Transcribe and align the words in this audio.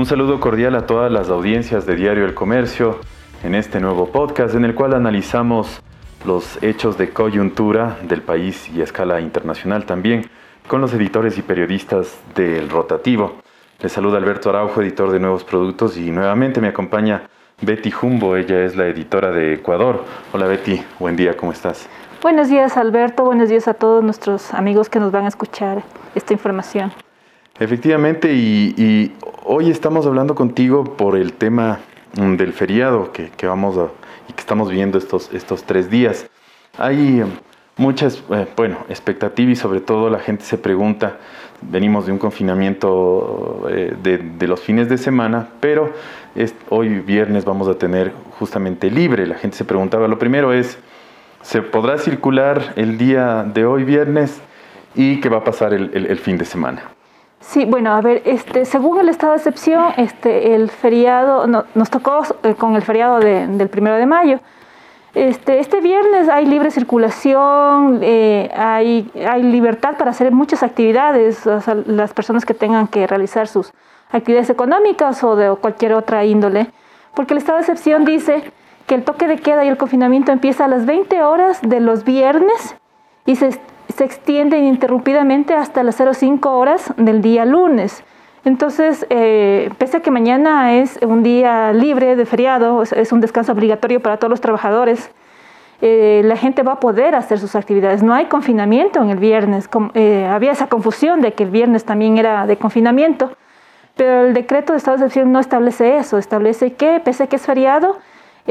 Un 0.00 0.06
saludo 0.06 0.40
cordial 0.40 0.76
a 0.76 0.86
todas 0.86 1.12
las 1.12 1.28
audiencias 1.28 1.84
de 1.84 1.94
Diario 1.94 2.24
El 2.24 2.32
Comercio 2.32 3.00
en 3.44 3.54
este 3.54 3.80
nuevo 3.80 4.06
podcast 4.06 4.54
en 4.54 4.64
el 4.64 4.74
cual 4.74 4.94
analizamos 4.94 5.82
los 6.24 6.56
hechos 6.62 6.96
de 6.96 7.10
coyuntura 7.10 7.98
del 8.04 8.22
país 8.22 8.70
y 8.70 8.80
a 8.80 8.84
escala 8.84 9.20
internacional 9.20 9.84
también 9.84 10.30
con 10.66 10.80
los 10.80 10.94
editores 10.94 11.36
y 11.36 11.42
periodistas 11.42 12.18
del 12.34 12.70
Rotativo. 12.70 13.42
Les 13.78 13.92
saluda 13.92 14.16
Alberto 14.16 14.48
Araujo, 14.48 14.80
editor 14.80 15.10
de 15.10 15.20
Nuevos 15.20 15.44
Productos 15.44 15.98
y 15.98 16.10
nuevamente 16.10 16.62
me 16.62 16.68
acompaña 16.68 17.28
Betty 17.60 17.90
Jumbo, 17.90 18.36
ella 18.36 18.64
es 18.64 18.76
la 18.76 18.86
editora 18.86 19.30
de 19.30 19.52
Ecuador. 19.52 20.06
Hola 20.32 20.46
Betty, 20.46 20.82
buen 20.98 21.14
día, 21.14 21.36
¿cómo 21.36 21.52
estás? 21.52 21.86
Buenos 22.22 22.48
días 22.48 22.78
Alberto, 22.78 23.24
buenos 23.24 23.50
días 23.50 23.68
a 23.68 23.74
todos 23.74 24.02
nuestros 24.02 24.54
amigos 24.54 24.88
que 24.88 24.98
nos 24.98 25.12
van 25.12 25.26
a 25.26 25.28
escuchar 25.28 25.82
esta 26.14 26.32
información. 26.32 26.90
Efectivamente, 27.58 28.32
y, 28.32 29.12
hoy 29.44 29.70
estamos 29.70 30.06
hablando 30.06 30.34
contigo 30.34 30.84
por 30.84 31.16
el 31.16 31.32
tema 31.32 31.80
mm, 32.16 32.36
del 32.36 32.52
feriado 32.52 33.12
que, 33.12 33.30
vamos 33.46 33.76
a, 33.76 33.88
y 34.28 34.32
que 34.32 34.40
estamos 34.40 34.70
viendo 34.70 34.98
estos, 34.98 35.32
estos 35.32 35.64
tres 35.64 35.90
días. 35.90 36.30
Hay 36.78 36.96
mm, 36.96 37.28
muchas, 37.76 38.22
eh, 38.30 38.46
bueno, 38.56 38.78
expectativas 38.88 39.52
y 39.52 39.56
sobre 39.56 39.80
todo 39.80 40.10
la 40.10 40.18
gente 40.18 40.44
se 40.44 40.58
pregunta, 40.58 41.18
venimos 41.62 42.06
de 42.06 42.12
un 42.12 42.18
confinamiento 42.18 43.66
eh, 43.70 43.94
de, 44.02 44.46
los 44.46 44.60
fines 44.60 44.88
de 44.88 44.98
semana, 44.98 45.48
pero 45.60 45.92
hoy 46.68 47.00
viernes 47.00 47.44
vamos 47.44 47.68
a 47.68 47.74
tener 47.74 48.12
justamente 48.38 48.90
libre. 48.90 49.26
La 49.26 49.36
gente 49.36 49.56
se 49.56 49.64
preguntaba, 49.64 50.08
lo 50.08 50.18
primero 50.18 50.52
es, 50.52 50.78
se 51.42 51.62
podrá 51.62 51.98
circular 51.98 52.74
el 52.76 52.98
día 52.98 53.44
de 53.44 53.64
hoy 53.64 53.84
viernes 53.84 54.40
y 54.94 55.20
qué 55.20 55.28
va 55.28 55.38
a 55.38 55.44
pasar 55.44 55.72
el, 55.72 56.18
fin 56.18 56.36
de 56.36 56.44
semana. 56.44 56.82
Sí, 57.40 57.64
bueno, 57.64 57.92
a 57.92 58.00
ver, 58.02 58.22
este, 58.26 58.66
según 58.66 59.00
el 59.00 59.08
estado 59.08 59.32
de 59.32 59.38
excepción, 59.38 59.92
este, 59.96 60.54
el 60.54 60.70
feriado, 60.70 61.46
nos 61.46 61.90
tocó 61.90 62.22
eh, 62.42 62.54
con 62.54 62.76
el 62.76 62.82
feriado 62.82 63.18
del 63.18 63.68
primero 63.68 63.96
de 63.96 64.06
mayo. 64.06 64.40
Este, 65.14 65.58
este 65.58 65.80
viernes 65.80 66.28
hay 66.28 66.46
libre 66.46 66.70
circulación, 66.70 68.00
eh, 68.02 68.50
hay, 68.54 69.10
hay 69.28 69.42
libertad 69.42 69.96
para 69.96 70.12
hacer 70.12 70.30
muchas 70.30 70.62
actividades, 70.62 71.44
las 71.86 72.12
personas 72.12 72.44
que 72.44 72.54
tengan 72.54 72.86
que 72.86 73.06
realizar 73.06 73.48
sus 73.48 73.72
actividades 74.12 74.50
económicas 74.50 75.24
o 75.24 75.34
de 75.34 75.50
cualquier 75.56 75.94
otra 75.94 76.24
índole, 76.24 76.70
porque 77.14 77.34
el 77.34 77.38
estado 77.38 77.56
de 77.56 77.62
excepción 77.62 78.04
dice 78.04 78.52
que 78.86 78.94
el 78.94 79.02
toque 79.02 79.26
de 79.26 79.38
queda 79.38 79.64
y 79.64 79.68
el 79.68 79.78
confinamiento 79.78 80.30
empieza 80.30 80.66
a 80.66 80.68
las 80.68 80.84
20 80.86 81.22
horas 81.22 81.60
de 81.62 81.80
los 81.80 82.04
viernes 82.04 82.76
y 83.26 83.36
se, 83.36 83.58
se 83.92 84.04
extiende 84.04 84.58
ininterrumpidamente 84.58 85.54
hasta 85.54 85.82
las 85.82 85.96
05 85.96 86.50
horas 86.56 86.92
del 86.96 87.22
día 87.22 87.44
lunes. 87.44 88.04
Entonces, 88.44 89.06
eh, 89.10 89.70
pese 89.78 89.98
a 89.98 90.00
que 90.00 90.10
mañana 90.10 90.74
es 90.74 90.98
un 91.02 91.22
día 91.22 91.72
libre 91.72 92.16
de 92.16 92.24
feriado, 92.24 92.82
es 92.82 93.12
un 93.12 93.20
descanso 93.20 93.52
obligatorio 93.52 94.00
para 94.00 94.16
todos 94.16 94.30
los 94.30 94.40
trabajadores, 94.40 95.10
eh, 95.82 96.20
la 96.24 96.36
gente 96.36 96.62
va 96.62 96.72
a 96.72 96.80
poder 96.80 97.14
hacer 97.14 97.38
sus 97.38 97.54
actividades. 97.54 98.02
No 98.02 98.12
hay 98.12 98.26
confinamiento 98.26 99.02
en 99.02 99.10
el 99.10 99.18
viernes. 99.18 99.68
Eh, 99.94 100.26
había 100.26 100.52
esa 100.52 100.68
confusión 100.68 101.20
de 101.20 101.32
que 101.32 101.44
el 101.44 101.50
viernes 101.50 101.84
también 101.84 102.18
era 102.18 102.46
de 102.46 102.56
confinamiento, 102.56 103.32
pero 103.96 104.26
el 104.26 104.34
decreto 104.34 104.74
de 104.74 104.78
estado 104.78 104.98
de 104.98 105.04
excepción 105.04 105.32
no 105.32 105.40
establece 105.40 105.96
eso. 105.96 106.18
Establece 106.18 106.74
que, 106.74 107.00
pese 107.00 107.24
a 107.24 107.26
que 107.28 107.36
es 107.36 107.46
feriado, 107.46 107.98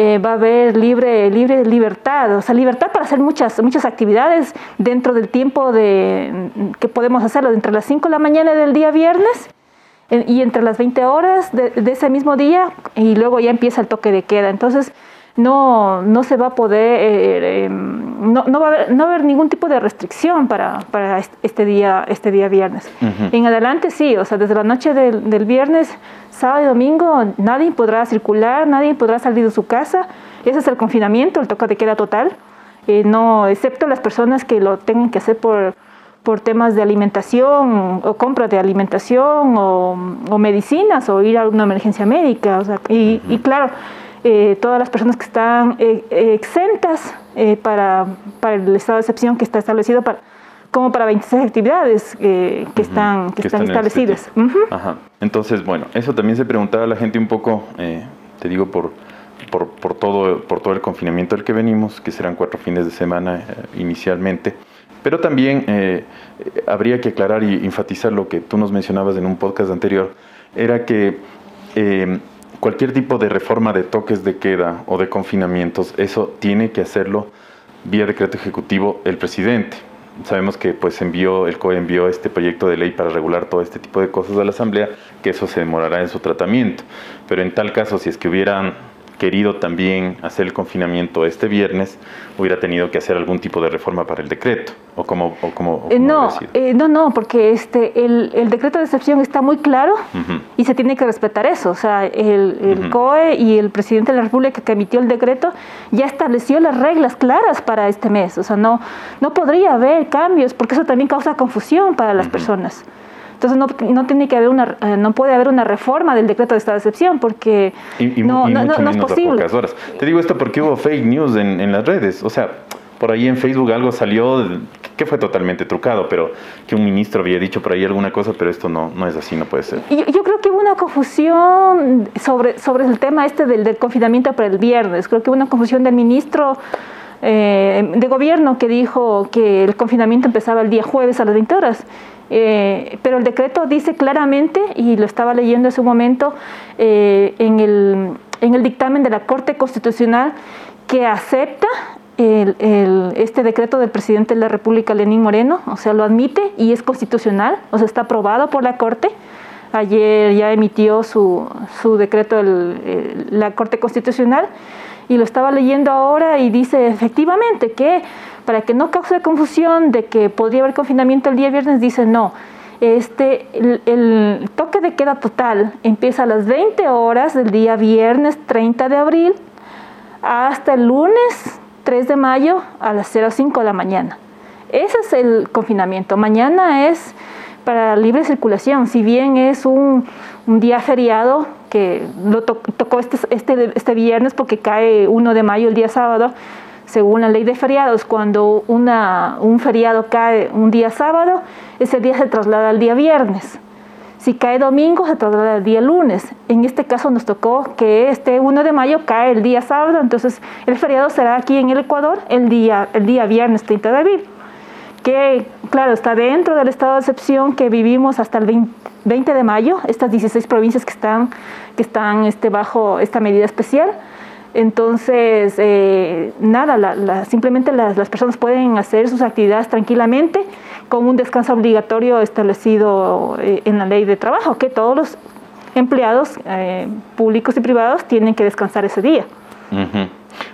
eh, 0.01 0.17
va 0.17 0.29
a 0.29 0.33
haber 0.35 0.77
libre, 0.77 1.29
libre 1.29 1.65
libertad, 1.65 2.33
o 2.37 2.41
sea, 2.41 2.55
libertad 2.55 2.89
para 2.93 3.03
hacer 3.03 3.19
muchas, 3.19 3.61
muchas 3.61 3.83
actividades 3.83 4.53
dentro 4.77 5.13
del 5.13 5.27
tiempo 5.27 5.73
de, 5.73 6.51
que 6.79 6.87
podemos 6.87 7.21
hacerlo, 7.21 7.51
entre 7.51 7.73
las 7.73 7.83
5 7.83 8.07
de 8.07 8.11
la 8.11 8.19
mañana 8.19 8.53
del 8.53 8.71
día 8.71 8.91
viernes 8.91 9.49
y 10.09 10.41
entre 10.41 10.61
las 10.61 10.77
20 10.77 11.03
horas 11.03 11.51
de, 11.51 11.73
ese 11.91 12.09
mismo 12.09 12.37
día 12.37 12.71
y 12.95 13.17
luego 13.17 13.41
ya 13.41 13.49
empieza 13.49 13.81
el 13.81 13.87
toque 13.87 14.13
de 14.13 14.23
queda. 14.23 14.49
Entonces, 14.49 14.93
no, 15.35 16.01
no 16.01 16.23
se 16.23 16.37
va 16.37 16.47
a 16.47 16.55
poder, 16.55 16.99
eh, 17.01 17.65
em, 17.65 18.33
no, 18.33 18.43
no, 18.45 18.59
va 18.59 18.67
a 18.67 18.69
haber, 18.69 18.91
no 18.91 19.05
va 19.05 19.11
a 19.11 19.13
haber 19.13 19.25
ningún 19.25 19.49
tipo 19.49 19.67
de 19.67 19.79
restricción 19.79 20.47
para, 20.47 20.79
para 20.91 21.19
este, 21.43 21.65
día, 21.65 22.05
este 22.07 22.31
día 22.31 22.49
viernes. 22.49 22.91
En 23.31 23.45
adelante 23.45 23.91
sí, 23.91 24.17
o 24.17 24.25
sea, 24.25 24.37
desde 24.37 24.55
la 24.55 24.63
noche 24.63 24.93
del, 24.93 25.29
del, 25.29 25.45
viernes, 25.45 25.95
sábado 26.29 26.63
y 26.63 26.65
domingo, 26.67 27.25
nadie 27.37 27.71
podrá 27.71 28.05
circular, 28.05 28.67
nadie 28.67 28.95
podrá 28.95 29.19
salir 29.19 29.45
de 29.45 29.51
su 29.51 29.65
casa. 29.65 30.07
Ese 30.45 30.59
es 30.59 30.67
el 30.67 30.77
confinamiento, 30.77 31.39
el 31.39 31.47
toque 31.47 31.67
de 31.67 31.77
queda 31.77 31.95
total. 31.95 32.33
Eh, 32.87 33.03
no, 33.05 33.47
excepto 33.47 33.87
las 33.87 33.99
personas 33.99 34.43
que 34.45 34.59
lo 34.59 34.77
tengan 34.79 35.09
que 35.09 35.19
hacer 35.19 35.37
por, 35.37 35.75
por 36.23 36.39
temas 36.39 36.75
de 36.75 36.81
alimentación 36.81 38.01
o 38.03 38.13
compra 38.15 38.47
de 38.47 38.57
alimentación 38.57 39.55
o, 39.57 39.97
o 40.29 40.37
medicinas 40.37 41.07
o 41.07 41.21
ir 41.21 41.37
a 41.37 41.47
una 41.47 41.63
emergencia 41.63 42.05
médica. 42.05 42.57
O 42.57 42.65
sea, 42.65 42.79
y, 42.89 43.21
y 43.29 43.37
claro, 43.39 43.69
eh, 44.23 44.57
todas 44.61 44.79
las 44.79 44.89
personas 44.89 45.15
que 45.15 45.23
están 45.23 45.75
eh, 45.79 46.03
eh, 46.09 46.33
exentas 46.33 47.13
para, 47.61 48.05
para, 48.41 48.55
el 48.55 48.75
estado 48.75 48.97
de 48.97 49.01
excepción 49.01 49.37
que 49.37 49.45
está 49.45 49.59
establecido 49.59 50.01
para, 50.01 50.19
como 50.71 50.91
para 50.91 51.05
26 51.05 51.43
actividades 51.43 52.17
que, 52.17 52.67
están, 52.75 53.31
que, 53.31 53.43
están, 53.43 53.61
este 53.61 53.71
establecidas. 53.71 54.29
Ajá. 54.69 54.97
Entonces, 55.21 55.63
bueno, 55.63 55.85
eso 55.93 56.13
también 56.13 56.35
se 56.35 56.43
preguntaba 56.43 56.83
a 56.83 56.87
la 56.87 56.97
gente 56.97 57.17
un 57.17 57.27
poco, 57.27 57.63
te 57.77 58.49
digo, 58.49 58.65
por, 58.65 58.91
por, 59.49 59.69
por, 59.69 59.93
todo, 59.93 60.41
por 60.41 60.59
todo 60.59 60.73
el 60.73 60.81
confinamiento 60.81 61.37
del 61.37 61.45
que 61.45 61.53
venimos, 61.53 62.01
que 62.01 62.11
serán 62.11 62.35
cuatro 62.35 62.59
fines 62.59 62.83
de 62.83 62.91
semana 62.91 63.41
inicialmente. 63.77 64.53
Pero 65.01 65.21
también 65.21 66.03
habría 66.67 66.99
que 66.99 67.09
aclarar 67.09 67.41
y 67.43 67.53
enfatizar 67.65 68.11
lo 68.11 68.27
que 68.27 68.41
tú 68.41 68.57
nos 68.57 68.73
mencionabas 68.73 69.15
en 69.15 69.25
un 69.25 69.37
podcast 69.37 69.71
anterior, 69.71 70.11
era 70.57 70.85
que 70.85 71.19
cualquier 72.59 72.93
tipo 72.93 73.17
de 73.17 73.29
reforma 73.29 73.73
de 73.73 73.83
toques 73.83 74.23
de 74.23 74.37
queda 74.37 74.83
o 74.85 74.97
de 74.97 75.09
confinamientos, 75.09 75.93
eso 75.97 76.35
tiene 76.39 76.71
que 76.71 76.81
hacerlo 76.81 77.27
vía 77.85 78.05
decreto 78.05 78.37
ejecutivo 78.37 79.01
el 79.05 79.17
presidente. 79.17 79.77
Sabemos 80.25 80.57
que 80.57 80.73
pues 80.73 81.01
envió, 81.01 81.47
el 81.47 81.57
COE 81.57 81.77
envió 81.77 82.09
este 82.09 82.29
proyecto 82.29 82.67
de 82.67 82.75
ley 82.75 82.91
para 82.91 83.09
regular 83.09 83.45
todo 83.45 83.61
este 83.61 83.79
tipo 83.79 84.01
de 84.01 84.11
cosas 84.11 84.37
a 84.37 84.43
la 84.43 84.49
Asamblea, 84.49 84.89
que 85.23 85.29
eso 85.29 85.47
se 85.47 85.61
demorará 85.61 86.01
en 86.01 86.09
su 86.09 86.19
tratamiento. 86.19 86.83
Pero 87.29 87.41
en 87.41 87.53
tal 87.53 87.71
caso, 87.71 87.97
si 87.97 88.09
es 88.09 88.17
que 88.17 88.27
hubieran 88.27 88.73
querido 89.19 89.57
también 89.57 90.17
hacer 90.23 90.47
el 90.47 90.53
confinamiento 90.53 91.25
este 91.25 91.47
viernes, 91.47 91.99
hubiera 92.39 92.59
tenido 92.59 92.89
que 92.89 92.97
hacer 92.97 93.15
algún 93.15 93.37
tipo 93.37 93.61
de 93.61 93.69
reforma 93.69 94.07
para 94.07 94.23
el 94.23 94.29
decreto, 94.29 94.73
o 94.95 95.03
como, 95.03 95.37
o 95.41 95.51
como, 95.51 95.87
eh, 95.91 95.99
no, 95.99 96.29
eh, 96.55 96.73
no, 96.73 96.87
no, 96.87 97.11
porque 97.11 97.51
este, 97.51 98.03
el, 98.03 98.31
el, 98.33 98.49
decreto 98.49 98.79
de 98.79 98.85
excepción 98.85 99.19
está 99.19 99.43
muy 99.43 99.57
claro 99.57 99.93
y 100.57 100.65
se 100.65 100.73
tiene 100.73 100.95
que 100.95 101.05
respetar 101.05 101.45
eso. 101.45 101.69
O 101.69 101.75
sea, 101.75 102.07
el, 102.07 102.57
el 102.61 102.89
COE 102.89 103.35
y 103.35 103.59
el 103.59 103.69
presidente 103.69 104.11
de 104.11 104.17
la 104.17 104.23
República 104.23 104.61
que 104.61 104.71
emitió 104.71 104.99
el 104.99 105.07
decreto 105.07 105.51
ya 105.91 106.05
estableció 106.05 106.59
las 106.59 106.77
reglas 106.79 107.15
claras 107.15 107.61
para 107.61 107.87
este 107.87 108.09
mes. 108.09 108.37
O 108.37 108.43
sea, 108.43 108.55
no, 108.55 108.79
no 109.21 109.33
podría 109.33 109.75
haber 109.75 110.09
cambios, 110.09 110.53
porque 110.53 110.73
eso 110.73 110.85
también 110.85 111.07
causa 111.07 111.35
confusión 111.35 111.95
para 111.95 112.13
las 112.13 112.27
personas. 112.27 112.85
Entonces 113.41 113.57
no, 113.57 113.67
no 113.93 114.05
tiene 114.05 114.27
que 114.27 114.35
haber 114.35 114.49
una, 114.49 114.75
eh, 114.81 114.97
no 114.97 115.13
puede 115.13 115.33
haber 115.33 115.47
una 115.47 115.63
reforma 115.63 116.13
del 116.13 116.27
decreto 116.27 116.55
de 116.55 116.57
estado 116.57 116.75
de 116.75 116.79
excepción 116.79 117.19
porque 117.19 117.73
no, 118.17 118.49
no, 118.49 118.89
es 118.89 118.97
posible. 118.97 119.45
horas. 119.45 119.73
Te 119.97 120.05
digo 120.05 120.19
esto 120.19 120.37
porque 120.37 120.61
hubo 120.61 120.75
fake 120.75 121.05
news 121.05 121.37
en, 121.37 121.61
en 121.61 121.71
las 121.71 121.85
redes. 121.85 122.21
O 122.21 122.29
sea, 122.29 122.49
por 122.97 123.13
ahí 123.13 123.29
en 123.29 123.37
Facebook 123.37 123.71
algo 123.71 123.93
salió 123.93 124.45
que 124.97 125.05
fue 125.05 125.17
totalmente 125.17 125.63
trucado, 125.63 126.09
pero 126.09 126.31
que 126.67 126.75
un 126.75 126.83
ministro 126.83 127.21
había 127.21 127.39
dicho 127.39 127.61
por 127.61 127.71
ahí 127.71 127.85
alguna 127.85 128.11
cosa, 128.11 128.33
pero 128.37 128.51
esto 128.51 128.67
no, 128.67 128.91
no 128.93 129.07
es 129.07 129.15
así, 129.15 129.37
no 129.37 129.45
puede 129.45 129.63
ser. 129.63 129.79
Yo, 129.89 130.05
yo 130.05 130.21
creo 130.25 130.39
que 130.41 130.49
hubo 130.49 130.59
una 130.59 130.75
confusión 130.75 132.09
sobre, 132.19 132.59
sobre 132.59 132.85
el 132.85 132.99
tema 132.99 133.25
este 133.25 133.45
del, 133.45 133.63
del 133.63 133.77
confinamiento 133.77 134.33
para 134.33 134.49
el 134.49 134.57
viernes. 134.57 135.07
Creo 135.07 135.23
que 135.23 135.29
hubo 135.29 135.37
una 135.37 135.47
confusión 135.47 135.83
del 135.83 135.93
ministro 135.93 136.57
eh, 137.21 137.89
de 137.95 138.07
gobierno 138.09 138.57
que 138.57 138.67
dijo 138.67 139.29
que 139.31 139.63
el 139.63 139.77
confinamiento 139.77 140.27
empezaba 140.27 140.61
el 140.61 140.69
día 140.69 140.83
jueves 140.83 141.21
a 141.21 141.25
las 141.25 141.33
20 141.33 141.55
horas 141.55 141.85
eh, 142.29 142.99
pero 143.01 143.17
el 143.17 143.23
decreto 143.23 143.65
dice 143.65 143.95
claramente, 143.95 144.61
y 144.75 144.97
lo 144.97 145.05
estaba 145.05 145.33
leyendo 145.33 145.67
en 145.67 145.71
su 145.71 145.83
momento, 145.83 146.33
eh, 146.77 147.33
en, 147.39 147.59
el, 147.59 148.17
en, 148.41 148.55
el, 148.55 148.63
dictamen 148.63 149.03
de 149.03 149.09
la 149.09 149.21
Corte 149.21 149.55
Constitucional, 149.55 150.33
que 150.87 151.05
acepta 151.05 151.67
este 152.17 153.43
decreto 153.43 153.79
del 153.79 153.91
presidente 153.91 154.33
de 154.33 154.41
la 154.41 154.49
República, 154.49 154.93
Lenín 154.93 155.21
Moreno, 155.21 155.61
o 155.67 155.77
sea, 155.77 155.93
lo 155.93 156.03
admite 156.03 156.51
y 156.57 156.73
es 156.73 156.83
constitucional, 156.83 157.59
o 157.71 157.77
sea, 157.77 157.85
está 157.85 158.01
aprobado 158.01 158.49
por 158.49 158.61
la 158.61 158.75
Corte. 158.75 159.09
Ayer 159.71 160.33
ya 160.35 160.51
emitió 160.51 161.03
su, 161.03 161.47
su 161.81 161.95
decreto 161.95 162.41
la 162.43 163.51
Corte 163.51 163.79
Constitucional 163.79 164.49
y 165.07 165.17
lo 165.17 165.23
estaba 165.23 165.51
leyendo 165.51 165.91
ahora 165.91 166.39
y 166.39 166.49
dice 166.49 166.87
efectivamente 166.87 167.71
que 167.71 168.03
para 168.49 168.63
que 168.63 168.73
no 168.73 168.89
cause 168.89 169.21
confusión 169.21 169.91
de 169.91 170.05
que 170.05 170.31
podría 170.31 170.63
haber 170.63 170.73
confinamiento 170.73 171.29
el 171.29 171.35
día 171.35 171.51
viernes, 171.51 171.79
dice 171.79 172.07
no. 172.07 172.33
Este, 172.81 173.45
el, 173.85 174.49
toque 174.55 174.81
de 174.81 174.95
queda 174.95 175.19
total 175.19 175.73
empieza 175.83 176.23
a 176.23 176.25
las 176.25 176.47
20 176.47 176.87
horas 176.89 177.35
del 177.35 177.51
día 177.51 177.75
viernes 177.75 178.39
30 178.47 178.89
de 178.89 178.97
abril 178.97 179.33
hasta 180.23 180.73
el 180.73 180.87
lunes 180.87 181.59
3 181.83 182.07
de 182.07 182.15
mayo 182.15 182.63
a 182.79 182.91
las 182.91 183.15
05 183.15 183.59
de 183.59 183.65
la 183.67 183.73
mañana. 183.73 184.17
Ese 184.71 184.97
es 184.97 185.13
el 185.13 185.49
confinamiento. 185.51 186.17
Mañana 186.17 186.87
es 186.87 187.13
para 187.65 187.95
libre 187.97 188.23
circulación, 188.23 188.87
si 188.87 189.03
bien 189.03 189.37
es 189.37 189.67
un, 189.67 190.07
día 190.47 190.79
feriado 190.79 191.45
que 191.69 192.01
lo 192.25 192.41
tocó 192.41 192.99
este, 192.99 193.19
este, 193.29 193.73
este 193.75 193.93
viernes 193.93 194.33
porque 194.33 194.57
cae 194.57 195.07
1 195.07 195.35
de 195.35 195.43
mayo 195.43 195.67
el 195.67 195.75
día 195.75 195.87
sábado, 195.87 196.33
según 196.89 197.21
la 197.21 197.29
ley 197.29 197.43
de 197.43 197.53
feriados, 197.53 198.03
cuando 198.03 198.63
un 198.67 199.59
feriado 199.59 200.07
cae 200.09 200.49
un 200.51 200.71
día 200.71 200.89
sábado, 200.89 201.41
ese 201.79 201.99
día 201.99 202.17
se 202.17 202.25
traslada 202.25 202.69
al 202.69 202.79
día 202.79 202.95
viernes. 202.95 203.59
Si 204.17 204.33
cae 204.33 204.57
domingo, 204.57 205.05
se 205.05 205.15
traslada 205.15 205.55
al 205.55 205.63
día 205.63 205.81
lunes. 205.81 206.27
En 206.47 206.65
este 206.65 206.85
caso 206.85 207.11
nos 207.11 207.25
tocó 207.25 207.75
que 207.77 208.09
este 208.09 208.39
1 208.39 208.63
de 208.63 208.71
mayo 208.71 209.01
cae 209.05 209.31
el 209.31 209.43
día 209.43 209.61
sábado, 209.61 209.99
entonces 210.01 210.41
el 210.65 210.77
feriado 210.77 211.09
será 211.11 211.35
aquí 211.35 211.57
en 211.57 211.69
el 211.69 211.77
Ecuador 211.77 212.19
el 212.27 212.49
día, 212.49 212.89
el 212.93 213.05
día 213.05 213.27
viernes 213.27 213.63
30 213.63 213.91
de 213.91 213.97
abril. 213.97 214.23
Que, 215.03 215.45
claro, 215.69 215.93
está 215.93 216.15
dentro 216.15 216.55
del 216.55 216.67
estado 216.67 216.93
de 216.93 216.99
excepción 216.99 217.55
que 217.55 217.69
vivimos 217.69 218.19
hasta 218.19 218.39
el 218.39 218.67
20 219.05 219.33
de 219.33 219.43
mayo, 219.43 219.77
estas 219.87 220.09
16 220.11 220.47
provincias 220.47 220.85
que 220.85 220.91
están, 220.91 221.29
que 221.77 221.83
están 221.83 222.25
este, 222.25 222.49
bajo 222.49 222.99
esta 222.99 223.19
medida 223.19 223.45
especial. 223.45 223.91
Entonces, 224.53 225.53
eh, 225.57 226.33
nada, 226.39 227.25
simplemente 227.25 227.71
las, 227.71 227.97
las, 227.97 228.09
personas 228.09 228.35
pueden 228.35 228.77
hacer 228.77 229.07
sus 229.07 229.21
actividades 229.21 229.67
tranquilamente 229.67 230.43
con 230.89 231.05
un 231.05 231.15
descanso 231.15 231.53
obligatorio 231.53 232.19
establecido 232.19 233.37
eh, 233.39 233.61
en 233.65 233.77
la 233.77 233.85
ley 233.85 234.05
de 234.05 234.17
trabajo, 234.17 234.57
que 234.57 234.69
todos 234.69 234.97
los 234.97 235.17
empleados 235.75 236.37
eh, 236.45 236.87
públicos 237.15 237.55
y 237.57 237.59
privados 237.59 238.03
tienen 238.05 238.33
que 238.33 238.43
descansar 238.43 238.85
ese 238.85 239.01
día. 239.01 239.25